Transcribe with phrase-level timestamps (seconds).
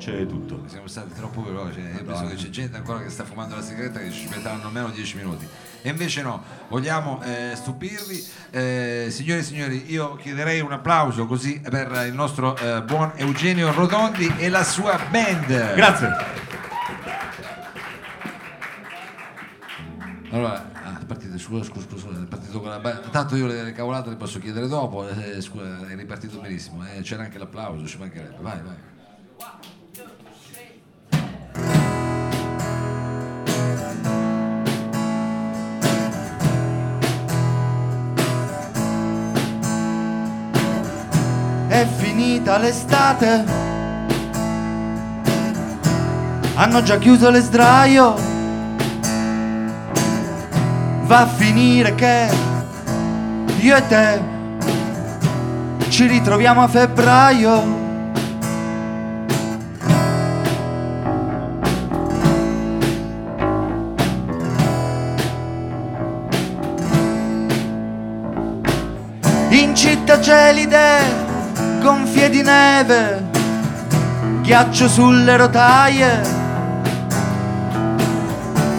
[0.00, 0.62] c'è tutto.
[0.66, 4.00] Siamo stati troppo veloci, io penso che c'è gente ancora che sta fumando la sigaretta
[4.00, 5.46] che ci metteranno almeno 10 minuti.
[5.82, 8.26] E invece no, vogliamo eh, stupirvi.
[8.50, 13.72] Eh, signore e signori, io chiederei un applauso così per il nostro eh, buon Eugenio
[13.72, 15.74] Rodondi e la sua band.
[15.74, 16.38] Grazie.
[20.30, 23.72] Allora, ah, partite, scusa, scusa, scusa, è partito con la ba- Tanto io le, le
[23.72, 27.98] cavolate le posso chiedere dopo, eh, scusa, è ripartito benissimo, eh, c'era anche l'applauso, ci
[27.98, 28.36] mancherebbe.
[28.40, 28.90] Vai, vai.
[42.40, 43.44] Finita l'estate.
[46.54, 48.14] Hanno già chiuso le sdraio.
[51.02, 52.28] Va a finire che
[53.58, 54.22] io e te
[55.88, 57.78] ci ritroviamo a febbraio.
[69.50, 71.29] In città gelide,
[71.80, 73.24] gonfie di neve,
[74.42, 76.20] ghiaccio sulle rotaie,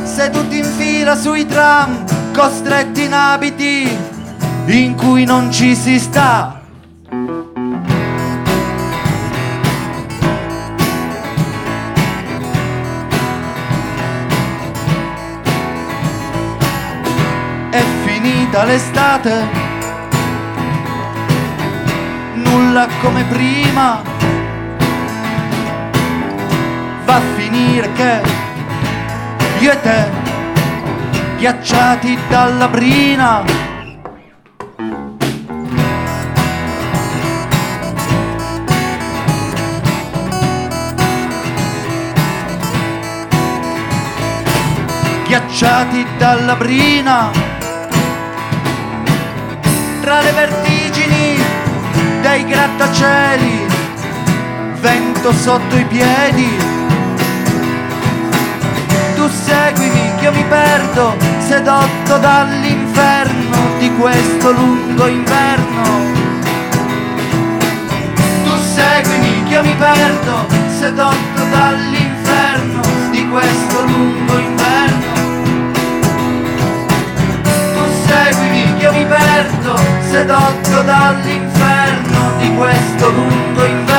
[0.04, 3.98] seduti in fila sui tram, costretti in abiti
[4.68, 6.62] in cui non ci si sta.
[17.72, 19.71] È finita l'estate
[22.72, 24.02] nulla come prima.
[27.04, 28.22] Va a finire che
[29.60, 30.10] io e te,
[31.38, 33.44] ghiacciati dalla brina,
[45.26, 47.32] ghiacciati dalla brina,
[50.00, 51.01] tra le vertigini
[52.32, 53.68] dei grattacieli,
[54.80, 56.50] vento sotto i piedi.
[59.16, 65.84] Tu seguimi che io mi perdo, sedotto dall'inferno di questo lungo inverno.
[68.46, 70.48] Tu seguimi che io mi perdo,
[70.80, 72.82] sedotto dall'inferno
[73.12, 75.14] di questo lungo inverno.
[77.74, 79.76] Tu seguimi che io mi perdo,
[80.10, 81.91] sedotto dall'inferno
[82.38, 83.91] di questo lungo inverno.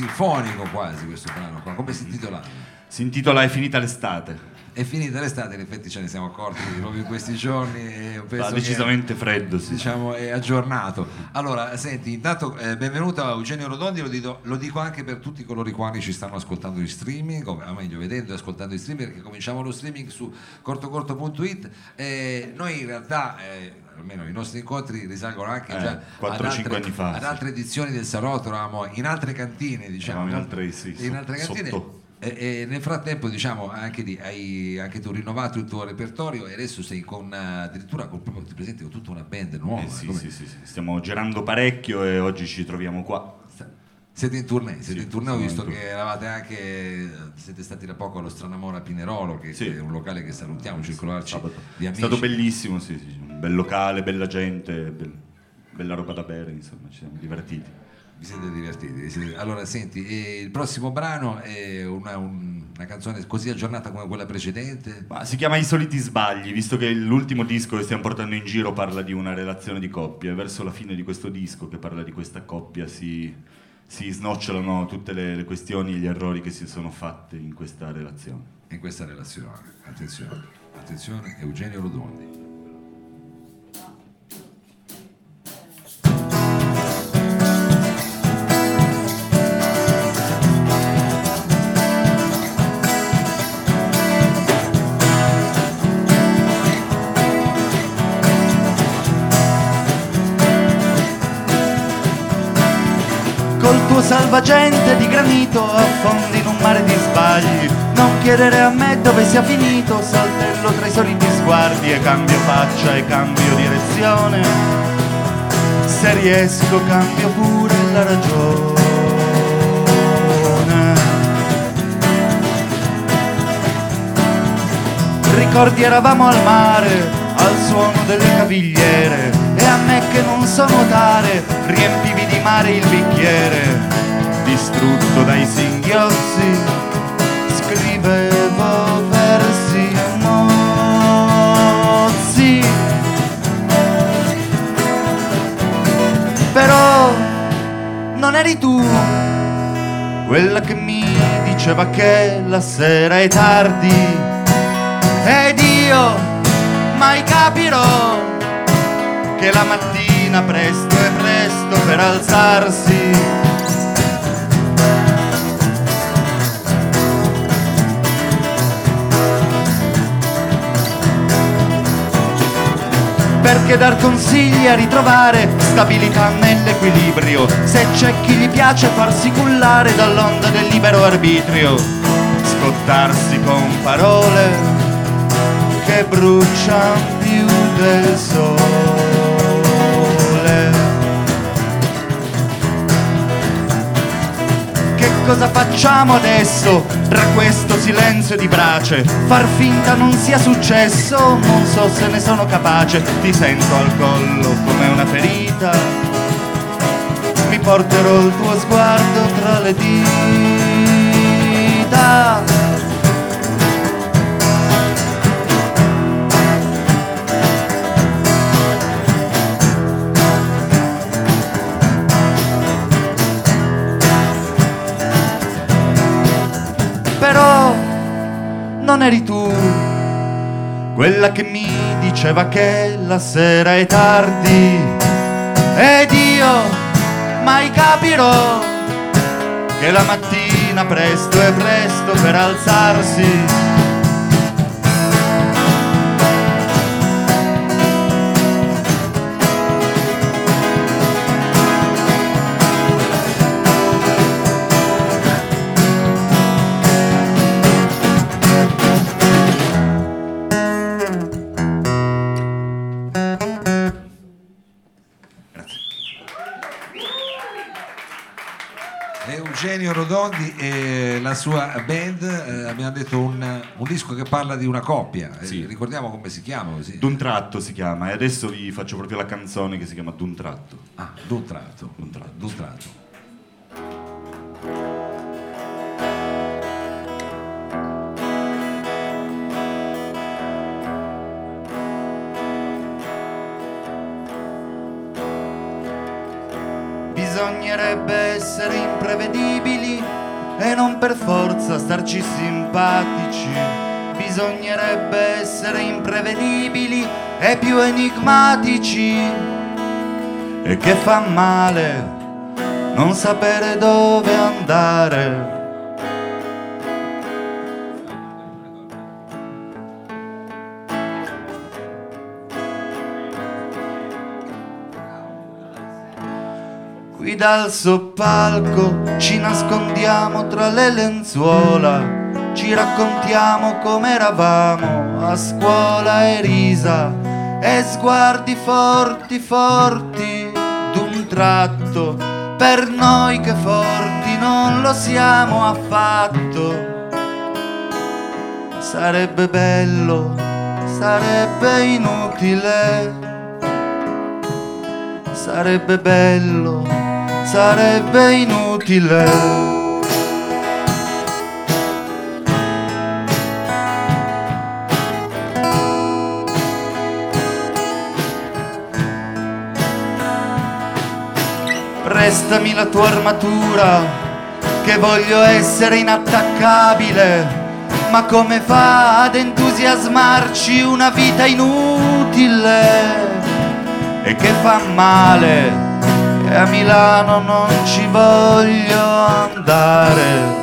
[0.00, 1.74] Sinfonico quasi questo brano qua.
[1.74, 2.40] Come si intitola?
[2.86, 4.49] Si intitola È finita l'estate.
[4.72, 7.80] È finita l'estate, in effetti ce ne siamo accorti proprio in questi giorni.
[8.28, 9.70] Pezzo Fa che- decisamente freddo, sì.
[9.70, 14.78] diciamo è aggiornato allora senti intanto eh, benvenuto a Eugenio Rodondi lo dico, lo dico
[14.78, 18.34] anche per tutti coloro i quali ci stanno ascoltando in streaming o meglio vedendo e
[18.36, 20.32] ascoltando in streaming perché cominciamo lo streaming su
[20.62, 26.44] cortocorto.it e noi in realtà eh, almeno i nostri incontri risalgono anche Eh, già 4
[26.44, 27.26] o ad 5 altre, anni fa, ad sì.
[27.26, 31.36] altre edizioni del Salotto eravamo in altre cantine diciamo Eravamo in altre- sì, in altre
[31.38, 31.99] cantine sotto.
[32.22, 36.52] E, e nel frattempo diciamo anche, di, hai anche tu rinnovato il tuo repertorio e
[36.52, 39.88] adesso sei con eh, addirittura con, proprio, ti presenti con tutta una band nuova Eh,
[39.88, 40.56] sì, sì, sì, sì.
[40.62, 43.38] Stiamo girando parecchio e oggi ci troviamo qua.
[44.12, 48.18] siete in tournée, siete in tournée, ho visto che eravate anche, siete stati da poco
[48.18, 51.62] allo Stranamora a Pinerolo, che, è un locale che salutiamo, circolarci Sabato.
[51.76, 52.02] di È amici.
[52.02, 53.18] stato bellissimo, sì, sì.
[53.18, 55.18] Un bel locale, bella gente, bel-
[55.70, 57.70] bella roba da bere, insomma, ci siamo divertiti.
[58.20, 58.92] Vi siete divertiti?
[58.92, 59.98] vi siete- Allora, senti,
[60.42, 65.06] il prossimo brano è una, un- una canzone così aggiornata come quella precedente?
[65.08, 68.74] Ma si chiama I soliti sbagli, visto che l'ultimo disco che stiamo portando in giro
[68.74, 70.32] parla di una relazione di coppia.
[70.32, 73.34] e Verso la fine di questo disco, che parla di questa coppia, si,
[73.86, 77.90] si snocciolano tutte le, le questioni e gli errori che si sono fatti in questa
[77.90, 78.58] relazione.
[78.68, 80.44] In questa relazione, attenzione,
[80.76, 82.39] attenzione, Eugenio Rodondi.
[104.30, 107.68] Salvagente di granito affondi in un mare di sbagli.
[107.94, 112.94] Non chiedere a me dove sia finito, saltello tra i soliti sguardi e cambio faccia
[112.94, 114.40] e cambio direzione.
[115.84, 118.88] Se riesco cambio pure la ragione.
[125.34, 131.42] Ricordi eravamo al mare, al suono delle cavigliere, e a me che non so nuotare,
[131.66, 133.98] riempivi di mare il bicchiere,
[134.60, 136.58] distrutto dai singhiozzi,
[137.56, 141.40] scrivevo versi mozzi.
[146.52, 147.10] Però
[148.16, 148.86] non eri tu
[150.26, 151.06] quella che mi
[151.44, 154.18] diceva che la sera è tardi
[155.24, 156.18] ed io
[156.98, 158.28] mai capirò
[159.38, 163.49] che la mattina presto è presto per alzarsi.
[173.70, 180.48] Perché dar consigli a ritrovare stabilità nell'equilibrio, se c'è chi gli piace farsi cullare dall'onda
[180.48, 184.50] del libero arbitrio, scottarsi con parole
[185.86, 187.46] che bruciano più
[187.76, 188.89] del sole.
[195.30, 199.04] Cosa facciamo adesso tra questo silenzio di brace?
[199.04, 204.52] Far finta non sia successo, non so se ne sono capace, ti sento al collo
[204.64, 205.70] come una ferita.
[207.48, 210.40] Mi porterò il tuo sguardo tra le dita.
[229.00, 229.50] Non eri tu
[230.94, 231.66] quella che mi
[232.00, 234.78] diceva che la sera è tardi
[235.74, 236.52] ed io
[237.42, 238.60] mai capirò
[239.80, 243.79] che la mattina presto è presto per alzarsi.
[271.30, 273.40] La sua band eh, abbiamo detto un,
[273.76, 275.64] un disco che parla di una coppia Eh, Sì.
[275.64, 279.26] ricordiamo come si chiama così D'un tratto si chiama e adesso vi faccio proprio la
[279.26, 280.76] canzone che si chiama D'un tratto.
[280.96, 282.30] ah, d'un tratto D'un tratto.
[282.36, 282.98] d'un tratto
[297.12, 300.02] Bisognerebbe essere imprevedibili
[300.60, 303.48] e non per forza starci simpatici.
[304.16, 307.06] Bisognerebbe essere imprevedibili
[307.38, 309.16] e più enigmatici.
[310.62, 312.18] E che fa male
[312.94, 315.59] non sapere dove andare.
[327.40, 337.10] Dal soppalco ci nascondiamo tra le lenzuola, ci raccontiamo come eravamo a scuola e risa
[337.62, 340.52] e sguardi forti forti
[340.92, 342.14] d'un tratto,
[342.58, 347.08] per noi che forti non lo siamo affatto.
[348.80, 350.34] Sarebbe bello,
[350.98, 353.28] sarebbe inutile
[355.32, 356.99] sarebbe bello,
[357.50, 359.24] sarebbe inutile.
[372.04, 374.02] Prestami la tua armatura,
[374.84, 377.58] che voglio essere inattaccabile.
[378.12, 383.18] Ma come fa ad entusiasmarci una vita inutile?
[384.22, 385.89] e che fa male
[386.50, 390.58] e a Milano non ci voglio andare.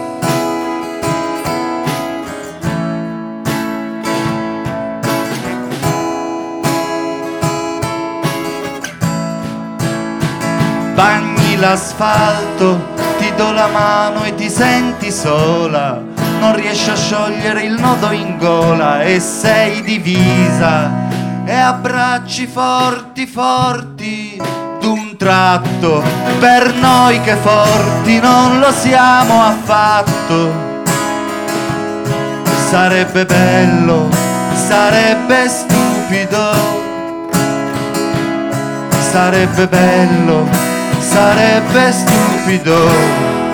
[10.94, 16.02] Bagni l'asfalto ti do la mano e ti senti sola,
[16.40, 21.06] non riesci a sciogliere il nodo in gola e sei divisa.
[21.46, 24.57] E abbracci forti forti
[25.18, 26.02] tratto
[26.40, 30.66] per noi che forti non lo siamo affatto.
[32.70, 34.10] Sarebbe bello,
[34.54, 36.86] sarebbe stupido
[39.18, 40.48] sarebbe bello,
[41.00, 43.47] sarebbe stupido.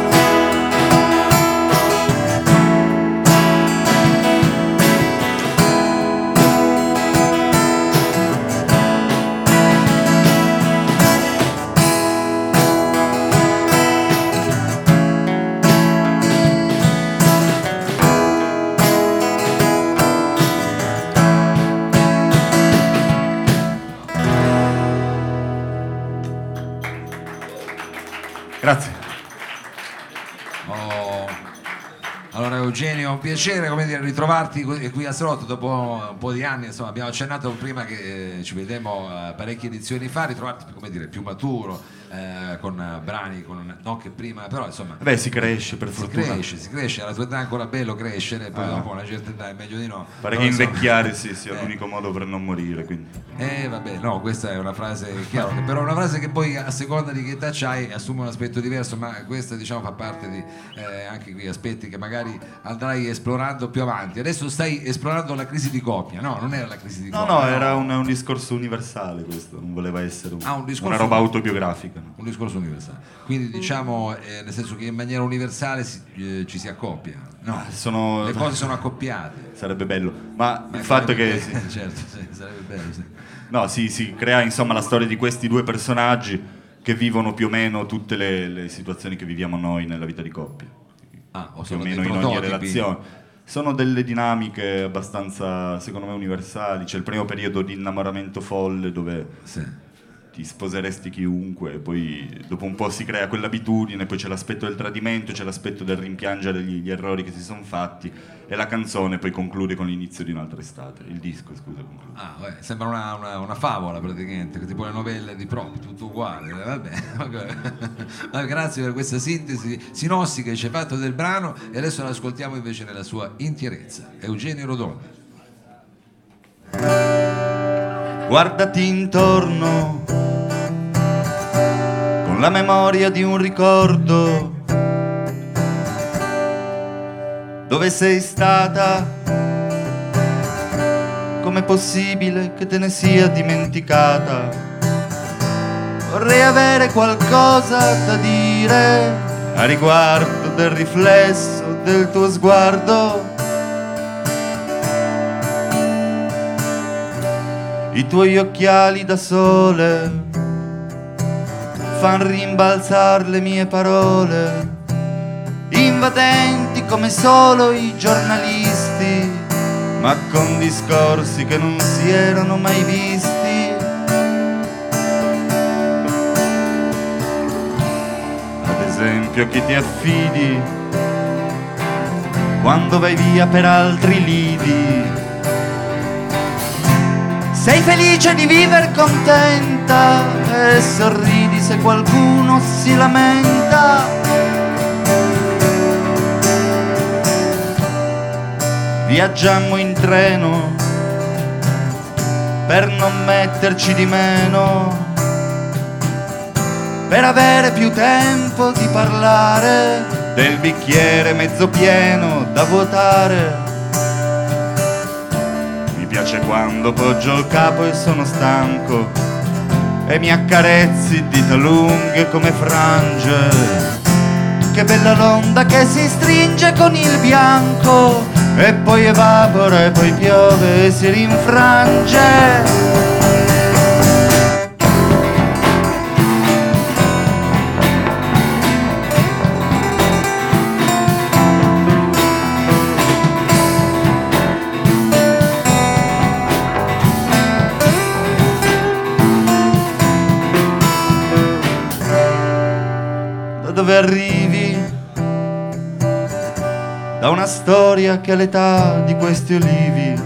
[34.04, 38.40] Ritrovarti qui qui a Salotto dopo un po' di anni, insomma abbiamo accennato prima che
[38.40, 41.82] eh, ci vedemmo eh, parecchie edizioni fa, ritrovarti dire, più maturo,
[42.13, 46.01] eh, con eh, brani, con, non che prima, però insomma Beh, si cresce per si
[46.01, 46.24] fortuna.
[46.24, 48.67] cresce, si cresce, alla tua età è ancora bello crescere, poi Ah.
[48.67, 50.05] dopo una certa età è meglio di no.
[50.22, 51.62] Pare Però, che insomma, invecchiare sì, sia eh.
[51.62, 52.86] l'unico modo per non morire.
[52.86, 53.08] Quindi.
[53.38, 56.55] Eh vabbè, no, questa è una frase chiaro, che però è una frase che poi
[56.55, 60.29] a seconda di che età c'hai assume un aspetto diverso, ma questa diciamo fa parte
[60.29, 60.43] di
[60.75, 64.20] eh, anche qui aspetti che magari andrai esplorando più avanti.
[64.20, 66.38] Adesso stai esplorando la crisi di coppia, no?
[66.39, 67.34] Non era la crisi di No, coppia.
[67.34, 70.98] no, era un, un discorso universale questo, non voleva essere un- Ah, un discorso- una
[71.01, 72.01] roba autobiografica.
[72.16, 72.98] Un discorso universale.
[73.26, 77.20] Quindi diciamo eh, nel senso che in maniera universale si- eh, ci si accoppia.
[77.42, 78.24] No, Ah, Sono...
[78.26, 79.52] le cose sono accoppiate.
[79.54, 81.40] Sarebbe bello, ma Ma il fatto che...
[81.40, 81.52] sì.
[81.52, 83.04] bello, certo, sì, sarebbe bello, sì.
[83.50, 86.42] No, si, si crea insomma la storia di questi due personaggi
[86.82, 90.30] che vivono più o meno tutte le, le situazioni che viviamo noi nella vita di
[90.30, 90.68] coppia.
[91.32, 93.22] Ah, o più o meno in ogni relazione.
[93.46, 96.86] Sono delle dinamiche abbastanza, secondo me, universali.
[96.86, 99.62] C'è il primo periodo di innamoramento folle dove Sì.
[100.34, 105.32] Ti sposeresti chiunque, poi dopo un po' si crea quell'abitudine, poi c'è l'aspetto del tradimento,
[105.32, 108.12] c'è l'aspetto del rimpiangere gli, gli errori che si sono fatti
[108.48, 112.12] e la canzone poi conclude con l'inizio di un'altra estate, il disco scusa conclude.
[112.20, 116.50] Ah, vabbè, sembra una, una- una favola praticamente, tipo le novelle di Pro, tutto uguale.
[116.50, 116.54] eh,
[117.18, 117.56] Vabbè.
[118.34, 122.56] Ma grazie per questa sintesi sinossi che ci hai fatto del brano e adesso l'ascoltiamo
[122.56, 124.12] invece nella sua intierezza.
[124.20, 125.12] Eugenio Rodoni.
[128.27, 130.03] Guardati intorno
[132.25, 134.51] con la memoria di un ricordo.
[137.68, 139.06] Dove sei stata?
[141.42, 144.50] Com'è possibile che te ne sia dimenticata?
[146.12, 153.33] Vorrei avere qualcosa da dire a riguardo del riflesso del tuo sguardo.
[157.96, 160.12] I tuoi occhiali da sole
[162.00, 164.68] fan rimbalzare le mie parole,
[165.70, 169.32] invadenti come solo i giornalisti,
[170.02, 173.74] ma con discorsi che non si erano mai visti.
[178.66, 180.60] Ad esempio che ti affidi
[182.64, 185.23] quando vai via per altri lidi.
[187.63, 190.22] Sei felice di viver contenta
[190.53, 194.05] e sorridi se qualcuno si lamenta.
[199.08, 200.75] Viaggiammo in treno
[202.67, 205.22] per non metterci di meno,
[207.08, 213.62] per avere più tempo di parlare del bicchiere mezzo pieno da vuotare.
[216.13, 219.10] Piace quando poggio il capo e sono stanco
[220.05, 223.50] e mi accarezzi dita lunghe come frange.
[224.74, 228.27] Che bella l'onda che si stringe con il bianco
[228.58, 233.12] e poi evapora e poi piove e si rinfrange.
[253.84, 254.78] dove arrivi
[257.20, 260.22] da una storia che all'età di questi olivi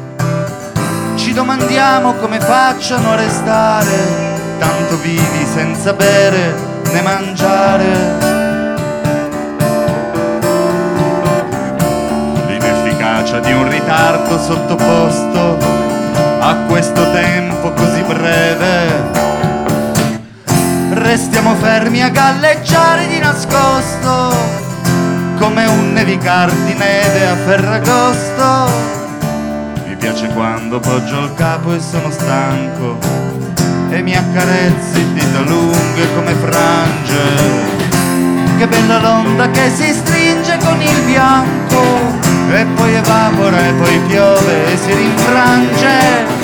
[1.15, 3.95] ci domandiamo come facciano a restare
[4.59, 6.53] tanto vivi senza bere
[6.91, 7.85] né mangiare.
[12.45, 15.57] L'inefficacia di un ritardo sottoposto
[16.41, 17.86] a questo tempo così
[21.17, 24.35] Restiamo fermi a galleggiare di nascosto,
[25.39, 28.71] come un nevicar di neve a Ferragosto.
[29.87, 32.99] Mi piace quando poggio il capo e sono stanco,
[33.89, 37.23] e mi accarezzi dita lunghe come frange.
[38.59, 41.81] Che bella l'onda che si stringe con il bianco
[42.51, 46.35] e poi evapora e poi piove e si rinfrange.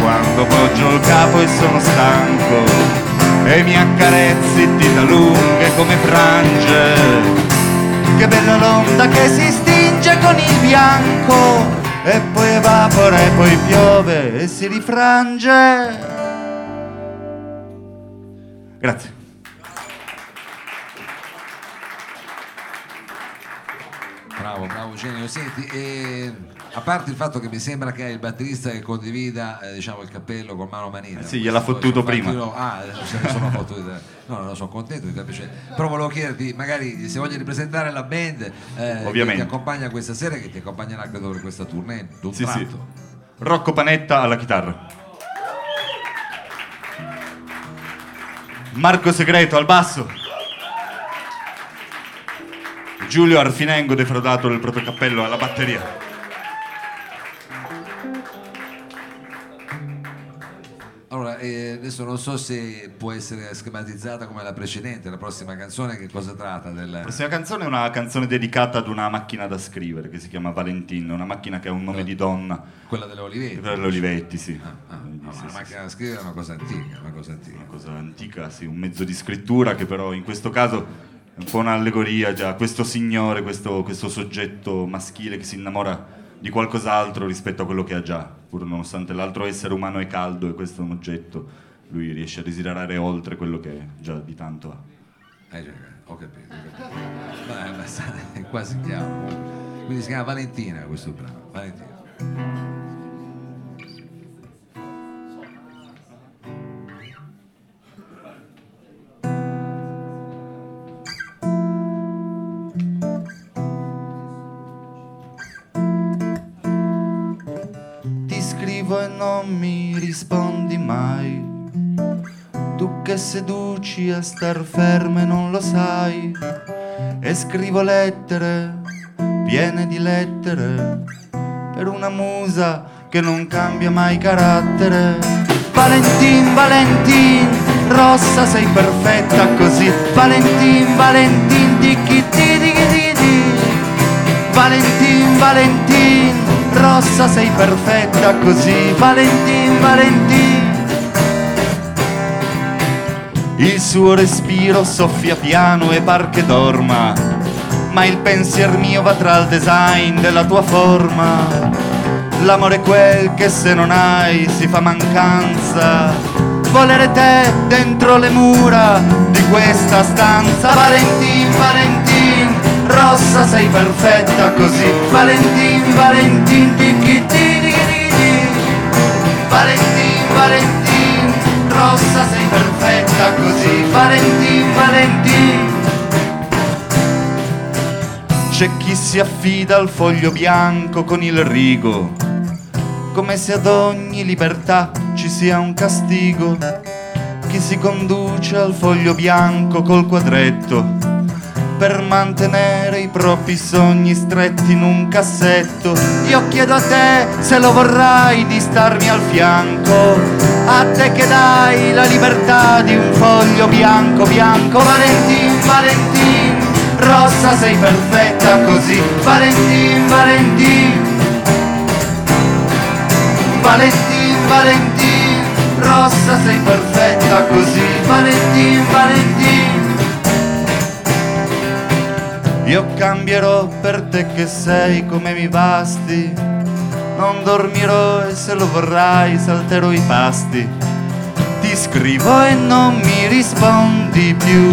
[0.00, 3.11] Quando poggio il capo e sono stanco
[3.44, 6.94] e mi accarezzi dita lunghe come frange.
[8.16, 14.40] Che bella l'onda che si stinge con il bianco e poi evapora e poi piove
[14.40, 16.10] e si rifrange.
[18.78, 19.12] Grazie.
[24.38, 25.28] Bravo, bravo Eugenio.
[25.28, 26.32] Senti, eh,
[26.74, 30.02] a parte il fatto che mi sembra che è il batterista che condivida eh, diciamo,
[30.02, 31.20] il cappello con mano manina.
[31.20, 32.30] Eh sì, gliel'ha fottuto prima.
[32.30, 32.54] Filo...
[32.54, 33.92] Ah, ne sono fottuto.
[34.26, 35.12] No, no, sono contento di.
[35.76, 40.36] Però volevo chiederti, magari se voglio ripresentare la band eh, che ti accompagna questa sera,
[40.36, 42.08] che ti accompagnerà credo per questa tournée.
[42.30, 42.66] Sì, sì.
[43.38, 44.86] Rocco Panetta alla chitarra.
[48.72, 50.08] Marco Segreto al basso.
[53.08, 56.10] Giulio Arfinengo defraudato del proprio cappello alla batteria.
[61.42, 66.08] Eh, adesso non so se può essere schematizzata come la precedente, la prossima canzone che
[66.08, 66.70] cosa tratta?
[66.70, 66.88] Del...
[66.88, 70.50] La prossima canzone è una canzone dedicata ad una macchina da scrivere che si chiama
[70.50, 72.04] Valentino, una macchina che ha un nome no.
[72.04, 72.62] di donna.
[72.86, 73.58] Quella delle Olivetti?
[73.58, 74.60] Quella delle Olivetti, sì.
[74.62, 75.74] Ah, ah, no, sì, sì, macchina sì.
[75.74, 77.56] da scrivere è una cosa antica, una cosa antica.
[77.56, 81.44] Una cosa antica, sì, un mezzo di scrittura che però in questo caso è un
[81.50, 87.62] po' un'allegoria già, questo signore, questo, questo, soggetto maschile che si innamora di qualcos'altro rispetto
[87.62, 90.84] a quello che ha già, pur nonostante l'altro essere umano è caldo e questo è
[90.84, 91.48] un oggetto,
[91.90, 95.56] lui riesce a desiderare oltre quello che già di tanto ha.
[95.56, 95.72] Eh,
[96.04, 96.80] ho capito, ho
[97.76, 98.32] capito.
[98.32, 99.24] È quasi chiaro.
[99.84, 101.48] Quindi si chiama Valentina questo brano.
[101.52, 102.81] Valentina.
[120.12, 121.42] Rispondi mai.
[122.76, 126.32] Tu che seduci a star ferme non lo sai.
[127.20, 128.80] E scrivo lettere,
[129.46, 131.02] piene di lettere,
[131.74, 135.18] per una musa che non cambia mai carattere.
[135.72, 137.48] Valentin, Valentin,
[137.88, 139.90] rossa sei perfetta così.
[140.12, 143.42] Valentin, Valentin, di chi ti di di di.
[144.52, 146.41] Valentin, Valentin,
[146.74, 148.92] rossa sei perfetta così.
[148.96, 150.70] Valentin, Valentin.
[153.56, 157.32] Il suo respiro soffia piano e par che dorma
[157.92, 161.70] ma il pensier mio va tra il design della tua forma.
[162.42, 166.12] L'amore è quel che se non hai si fa mancanza.
[166.70, 168.98] Volere te dentro le mura
[169.30, 170.72] di questa stanza.
[170.72, 171.91] Valentin, Valentin
[172.94, 174.90] rossa sei perfetta così.
[175.10, 177.24] Valentin, Valentin, ticchi
[179.48, 181.32] Valentin, Valentin,
[181.68, 183.84] rossa sei perfetta così.
[183.90, 185.70] Valentin, Valentin.
[188.50, 192.22] C'è chi si affida al foglio bianco con il rigo
[193.12, 196.56] come se ad ogni libertà ci sia un castigo.
[197.48, 201.01] Chi si conduce al foglio bianco col quadretto
[201.82, 205.92] per mantenere i propri sogni stretti in un cassetto.
[206.28, 210.16] Io chiedo a te se lo vorrai di starmi al fianco,
[210.64, 214.78] a te che dai la libertà di un foglio bianco, bianco.
[214.78, 216.56] Valentin, Valentin,
[216.98, 219.02] rossa sei perfetta così.
[219.24, 220.92] Valentin, Valentin.
[223.60, 225.44] Valentin, Valentin,
[225.80, 227.82] rossa sei perfetta così.
[228.06, 229.61] Valentin, Valentin.
[232.72, 236.32] Io cambierò per te che sei come mi basti.
[237.18, 240.66] Non dormirò e se lo vorrai salterò i pasti.
[241.60, 244.70] Ti scrivo e non mi rispondi più.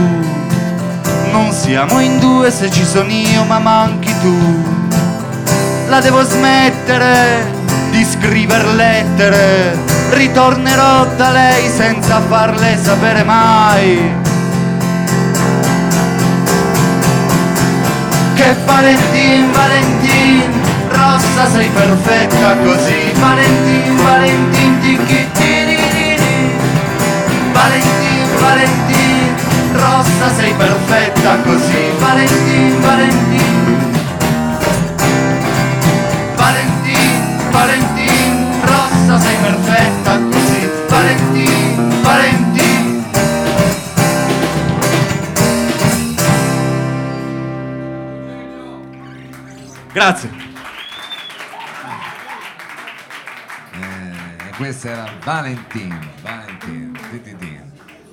[1.33, 4.63] Non siamo in due se ci sono io ma manchi tu.
[5.89, 7.51] La devo smettere
[7.91, 9.77] di scrivere lettere.
[10.11, 14.28] Ritornerò da lei senza farle sapere mai
[18.39, 20.43] che Valentin, Valentin,
[20.87, 23.11] rossa sei perfetta così.
[23.19, 26.17] Valentin, Valentin, ticchittirini
[27.51, 29.35] Valentin, Valentin,
[29.73, 31.81] rossa sei perfetta così.
[31.99, 33.57] Valentin, Valentin.
[36.37, 39.98] Valentin, Valentin, rossa sei perfetta
[49.91, 50.29] Grazie.
[53.73, 57.58] Eh, questa era Valentin, Valentin, ti, ti, ti.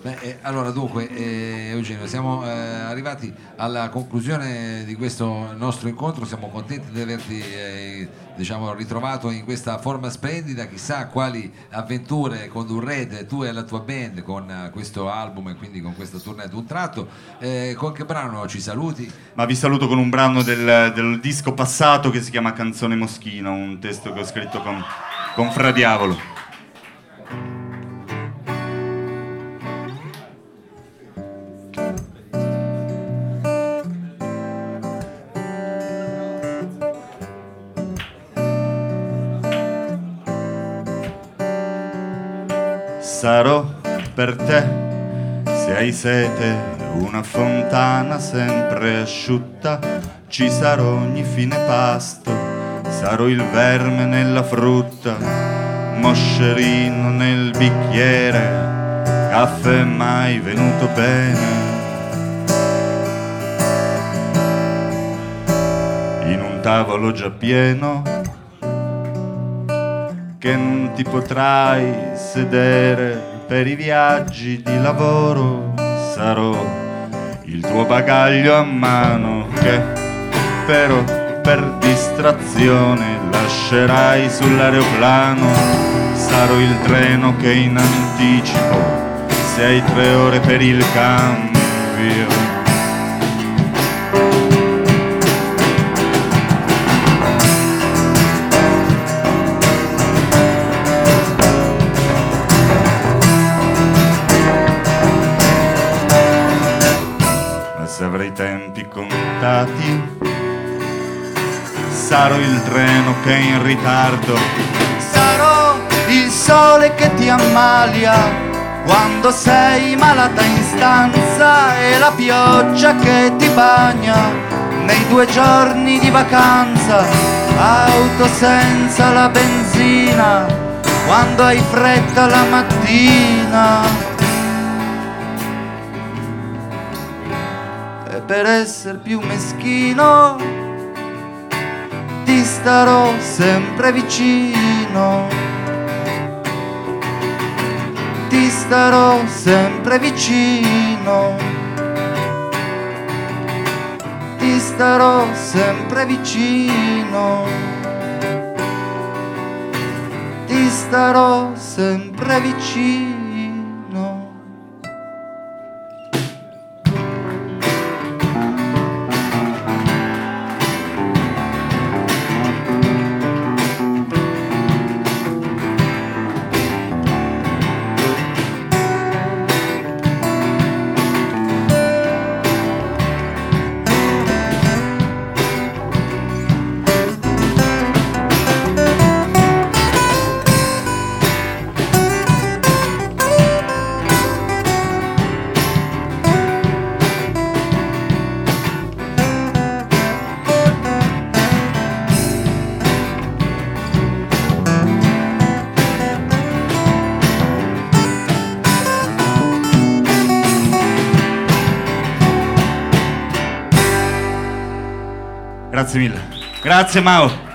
[0.07, 6.25] Beh, eh, allora dunque eh, Eugenio siamo eh, arrivati alla conclusione di questo nostro incontro
[6.25, 13.27] siamo contenti di averti eh, diciamo, ritrovato in questa forma splendida chissà quali avventure condurrete
[13.27, 16.55] tu e la tua band con eh, questo album e quindi con questa tournée ad
[16.55, 17.09] un tratto
[17.41, 19.11] Eh, con che brano ci saluti?
[19.35, 23.53] Ma vi saluto con un brano del, del disco passato che si chiama Canzone Moschino,
[23.53, 24.81] un testo che ho scritto con,
[25.35, 26.36] con Fra Diavolo.
[43.27, 43.65] Sarò
[44.15, 44.65] per te,
[45.53, 49.81] se hai sete, una fontana sempre asciutta,
[50.29, 52.31] ci sarò ogni fine pasto,
[52.89, 55.17] sarò il verme nella frutta,
[55.97, 61.47] moscerino nel bicchiere, caffè mai venuto bene.
[66.27, 68.05] In un tavolo già pieno,
[70.39, 75.75] che non ti potrai sedere per i viaggi di lavoro.
[76.15, 76.57] Sarò
[77.43, 79.79] il tuo bagaglio a mano che
[80.65, 81.05] però
[81.43, 85.53] per distrazione lascerai sull'aeroplano.
[86.15, 92.56] Sarò il treno che in anticipo se hai tre ore per il cambio.
[109.47, 110.03] Contati,
[111.89, 114.37] sarò il treno che è in ritardo.
[114.99, 115.77] Sarò
[116.09, 118.15] il sole che ti ammalia
[118.85, 124.17] quando sei malata in stanza e la pioggia che ti bagna
[124.85, 127.05] nei due giorni di vacanza.
[127.59, 130.45] Auto senza la benzina
[131.07, 134.16] quando hai fretta la mattina.
[138.27, 140.37] Per essere più meschino
[142.25, 145.29] ti starò sempre vicino.
[148.29, 151.37] Ti starò sempre vicino.
[154.39, 157.45] Ti starò sempre vicino.
[160.47, 163.26] Ti starò sempre vicino.
[216.67, 217.46] Grazie Mao.